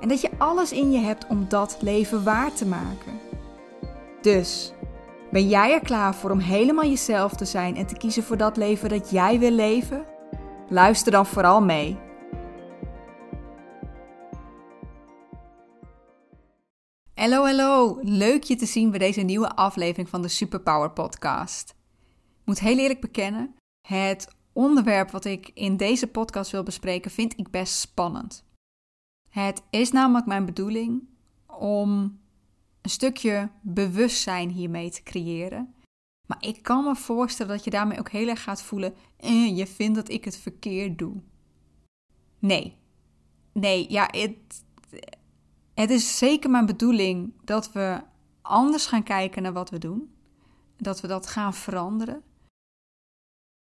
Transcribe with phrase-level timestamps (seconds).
[0.00, 3.20] en dat je alles in je hebt om dat leven waar te maken.
[4.20, 4.72] Dus,
[5.30, 8.56] ben jij er klaar voor om helemaal jezelf te zijn en te kiezen voor dat
[8.56, 10.04] leven dat jij wil leven?
[10.68, 11.98] Luister dan vooral mee.
[17.14, 17.98] Hallo, hallo.
[18.02, 21.74] Leuk je te zien bij deze nieuwe aflevering van de Superpower Podcast.
[22.40, 23.54] Ik moet heel eerlijk bekennen,
[23.88, 28.47] het onderwerp wat ik in deze podcast wil bespreken vind ik best spannend.
[29.38, 31.02] Het is namelijk mijn bedoeling
[31.46, 32.20] om
[32.80, 35.74] een stukje bewustzijn hiermee te creëren.
[36.26, 39.66] Maar ik kan me voorstellen dat je daarmee ook heel erg gaat voelen: eh, je
[39.66, 41.22] vindt dat ik het verkeerd doe.
[42.38, 42.76] Nee.
[43.52, 44.64] Nee, ja, het,
[45.74, 48.02] het is zeker mijn bedoeling dat we
[48.42, 50.14] anders gaan kijken naar wat we doen.
[50.76, 52.22] Dat we dat gaan veranderen.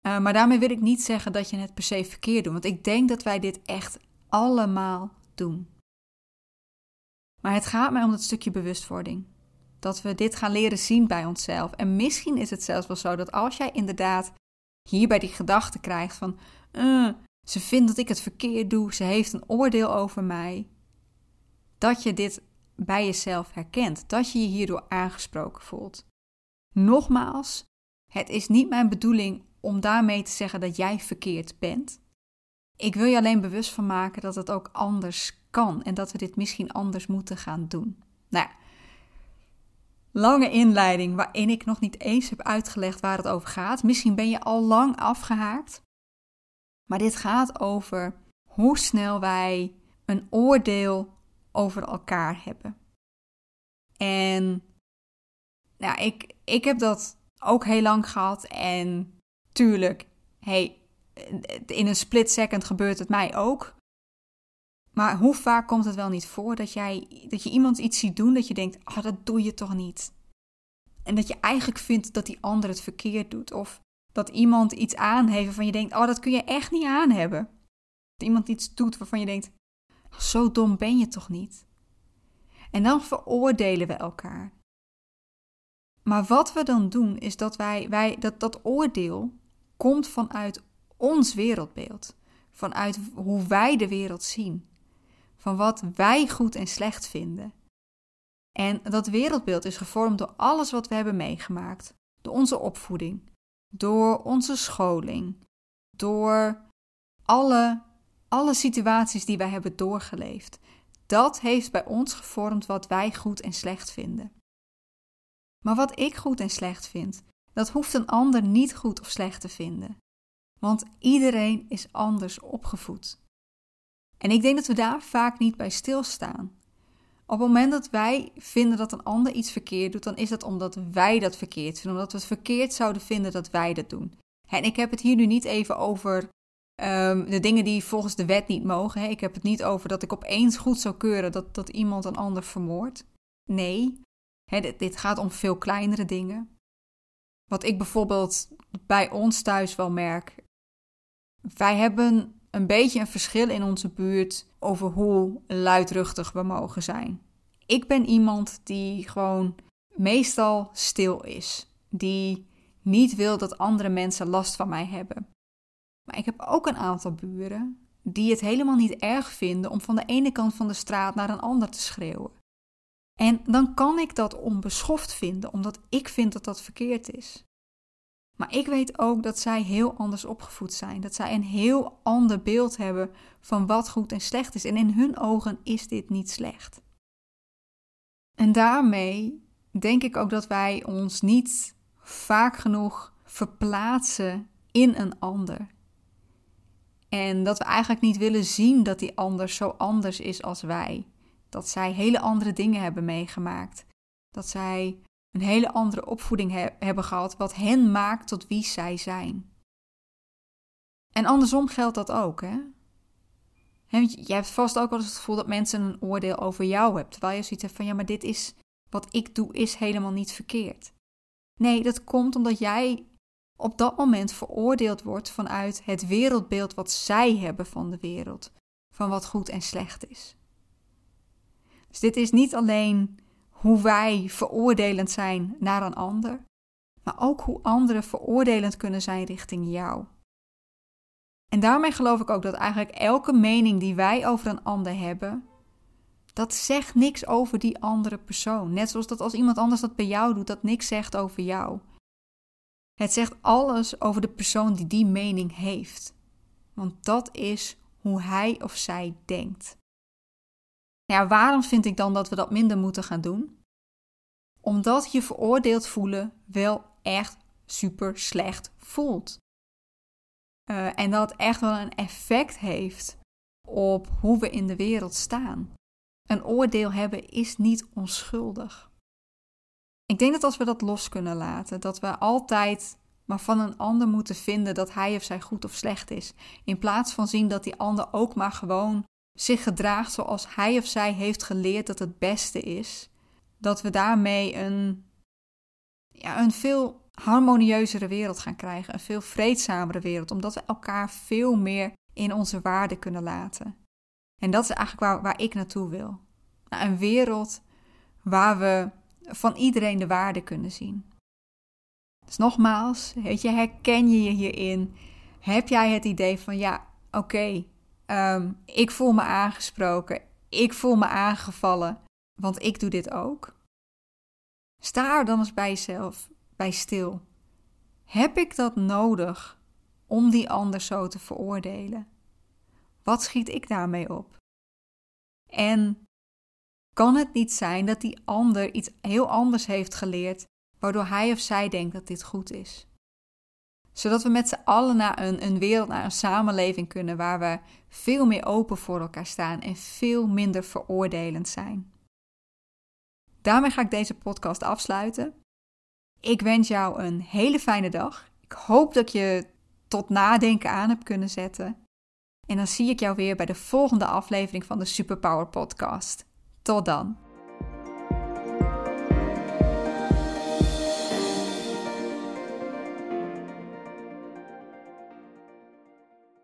[0.07, 2.53] Uh, maar daarmee wil ik niet zeggen dat je het per se verkeerd doet.
[2.53, 5.67] Want ik denk dat wij dit echt allemaal doen.
[7.41, 9.25] Maar het gaat mij om dat stukje bewustwording.
[9.79, 11.71] Dat we dit gaan leren zien bij onszelf.
[11.71, 14.33] En misschien is het zelfs wel zo dat als jij inderdaad
[14.89, 16.39] hierbij die gedachte krijgt van...
[16.71, 17.13] Uh,
[17.47, 20.67] ze vindt dat ik het verkeerd doe, ze heeft een oordeel over mij.
[21.77, 22.41] Dat je dit
[22.75, 24.09] bij jezelf herkent.
[24.09, 26.05] Dat je je hierdoor aangesproken voelt.
[26.73, 27.65] Nogmaals,
[28.11, 32.01] het is niet mijn bedoeling om daarmee te zeggen dat jij verkeerd bent.
[32.77, 36.17] Ik wil je alleen bewust van maken dat het ook anders kan en dat we
[36.17, 38.03] dit misschien anders moeten gaan doen.
[38.29, 38.47] Nou
[40.13, 43.83] lange inleiding waarin ik nog niet eens heb uitgelegd waar het over gaat.
[43.83, 45.81] Misschien ben je al lang afgehaakt.
[46.89, 48.15] Maar dit gaat over
[48.49, 51.13] hoe snel wij een oordeel
[51.51, 52.77] over elkaar hebben.
[53.97, 54.63] En
[55.77, 58.43] nou, ik, ik heb dat ook heel lang gehad.
[58.47, 59.19] En
[59.51, 60.07] tuurlijk,
[60.39, 60.77] hey,
[61.65, 63.75] in een split second gebeurt het mij ook.
[64.93, 68.15] Maar hoe vaak komt het wel niet voor dat, jij, dat je iemand iets ziet
[68.15, 70.13] doen dat je denkt, ah, oh, dat doe je toch niet.
[71.03, 73.53] En dat je eigenlijk vindt dat die ander het verkeerd doet.
[73.53, 73.81] Of
[74.11, 77.11] dat iemand iets aan heeft waarvan je denkt, oh, dat kun je echt niet aan
[77.11, 77.49] hebben.
[78.15, 79.51] Dat iemand iets doet waarvan je denkt,
[80.17, 81.65] zo dom ben je toch niet.
[82.71, 84.53] En dan veroordelen we elkaar.
[86.03, 89.33] Maar wat we dan doen, is dat wij, wij dat, dat oordeel
[89.77, 90.63] komt vanuit
[90.97, 92.15] ons wereldbeeld.
[92.51, 94.67] Vanuit hoe wij de wereld zien.
[95.35, 97.53] Van wat wij goed en slecht vinden.
[98.51, 101.93] En dat wereldbeeld is gevormd door alles wat we hebben meegemaakt.
[102.21, 103.29] Door onze opvoeding,
[103.75, 105.35] door onze scholing,
[105.97, 106.61] door
[107.23, 107.81] alle,
[108.27, 110.59] alle situaties die wij hebben doorgeleefd.
[111.05, 114.31] Dat heeft bij ons gevormd wat wij goed en slecht vinden.
[115.65, 117.23] Maar wat ik goed en slecht vind,
[117.53, 119.97] dat hoeft een ander niet goed of slecht te vinden.
[120.63, 123.19] Want iedereen is anders opgevoed.
[124.17, 126.51] En ik denk dat we daar vaak niet bij stilstaan.
[127.25, 130.43] Op het moment dat wij vinden dat een ander iets verkeerd doet, dan is dat
[130.43, 134.19] omdat wij dat verkeerd vinden, omdat we het verkeerd zouden vinden dat wij dat doen.
[134.49, 136.29] En ik heb het hier nu niet even over
[136.83, 139.09] um, de dingen die volgens de wet niet mogen.
[139.09, 142.15] Ik heb het niet over dat ik opeens goed zou keuren dat, dat iemand een
[142.15, 143.05] ander vermoordt.
[143.51, 143.99] Nee,
[144.51, 146.57] hè, dit gaat om veel kleinere dingen.
[147.49, 148.47] Wat ik bijvoorbeeld
[148.85, 150.42] bij ons thuis wel merk,
[151.55, 157.21] wij hebben een beetje een verschil in onze buurt over hoe luidruchtig we mogen zijn.
[157.65, 159.55] Ik ben iemand die gewoon
[159.95, 162.45] meestal stil is, die
[162.81, 165.27] niet wil dat andere mensen last van mij hebben.
[166.03, 169.95] Maar ik heb ook een aantal buren die het helemaal niet erg vinden om van
[169.95, 172.31] de ene kant van de straat naar een ander te schreeuwen.
[173.19, 177.43] En dan kan ik dat onbeschoft vinden, omdat ik vind dat dat verkeerd is.
[178.35, 181.01] Maar ik weet ook dat zij heel anders opgevoed zijn.
[181.01, 184.65] Dat zij een heel ander beeld hebben van wat goed en slecht is.
[184.65, 186.81] En in hun ogen is dit niet slecht.
[188.35, 195.67] En daarmee denk ik ook dat wij ons niet vaak genoeg verplaatsen in een ander.
[197.09, 201.07] En dat we eigenlijk niet willen zien dat die ander zo anders is als wij.
[201.49, 203.85] Dat zij hele andere dingen hebben meegemaakt.
[204.29, 204.97] Dat zij
[205.33, 209.51] een hele andere opvoeding hebben gehad, wat hen maakt tot wie zij zijn.
[211.13, 212.59] En andersom geldt dat ook, hè?
[214.01, 217.11] je hebt vast ook wel eens het gevoel dat mensen een oordeel over jou hebben.
[217.11, 218.53] Terwijl je zoiets hebt van ja, maar dit is
[218.89, 220.93] wat ik doe, is helemaal niet verkeerd.
[221.59, 223.05] Nee, dat komt omdat jij
[223.57, 228.51] op dat moment veroordeeld wordt vanuit het wereldbeeld wat zij hebben van de wereld,
[228.95, 230.35] van wat goed en slecht is.
[231.87, 233.19] Dus dit is niet alleen
[233.63, 236.45] hoe wij veroordelend zijn naar een ander,
[237.03, 240.05] maar ook hoe anderen veroordelend kunnen zijn richting jou.
[241.49, 245.47] En daarmee geloof ik ook dat eigenlijk elke mening die wij over een ander hebben,
[246.33, 248.73] dat zegt niks over die andere persoon.
[248.73, 251.79] Net zoals dat als iemand anders dat bij jou doet, dat niks zegt over jou.
[252.93, 256.13] Het zegt alles over de persoon die die mening heeft.
[256.73, 259.77] Want dat is hoe hij of zij denkt.
[261.13, 263.61] Ja, waarom vind ik dan dat we dat minder moeten gaan doen?
[264.61, 269.37] Omdat je veroordeeld voelen wel echt super slecht voelt.
[270.71, 273.17] Uh, en dat echt wel een effect heeft
[273.67, 275.73] op hoe we in de wereld staan.
[276.29, 278.91] Een oordeel hebben is niet onschuldig.
[280.05, 283.77] Ik denk dat als we dat los kunnen laten, dat we altijd maar van een
[283.77, 286.33] ander moeten vinden dat hij of zij goed of slecht is,
[286.63, 289.03] in plaats van zien dat die ander ook maar gewoon
[289.33, 293.09] zich gedraagt zoals hij of zij heeft geleerd dat het beste is,
[293.57, 295.05] dat we daarmee een,
[296.09, 301.55] ja, een veel harmonieuzere wereld gaan krijgen, een veel vreedzamere wereld, omdat we elkaar veel
[301.55, 303.75] meer in onze waarde kunnen laten.
[304.41, 306.19] En dat is eigenlijk waar, waar ik naartoe wil.
[306.69, 307.61] Een wereld
[308.23, 308.89] waar we
[309.21, 311.05] van iedereen de waarde kunnen zien.
[312.25, 314.95] Dus nogmaals, herken je je hierin?
[315.39, 317.65] Heb jij het idee van ja, oké,
[318.13, 322.01] ehm, ik voel me aangesproken, ik voel me aangevallen,
[322.41, 323.55] want ik doe dit ook?
[324.81, 327.21] Sta er dan eens bij jezelf bij stil.
[328.05, 329.61] Heb ik dat nodig
[330.07, 332.07] om die ander zo te veroordelen?
[333.03, 334.37] Wat schiet ik daarmee op?
[335.49, 336.03] En
[336.93, 340.45] kan het niet zijn dat die ander iets heel anders heeft geleerd,
[340.79, 342.87] waardoor hij of zij denkt dat dit goed is?
[343.93, 347.59] Zodat we met z'n allen naar een, een wereld, naar een samenleving kunnen waar we
[347.89, 351.91] veel meer open voor elkaar staan en veel minder veroordelend zijn.
[353.41, 355.33] Daarmee ga ik deze podcast afsluiten.
[356.19, 358.29] Ik wens jou een hele fijne dag.
[358.39, 359.47] Ik hoop dat je
[359.87, 361.77] tot nadenken aan hebt kunnen zetten.
[362.47, 366.25] En dan zie ik jou weer bij de volgende aflevering van de Superpower Podcast.
[366.61, 367.17] Tot dan.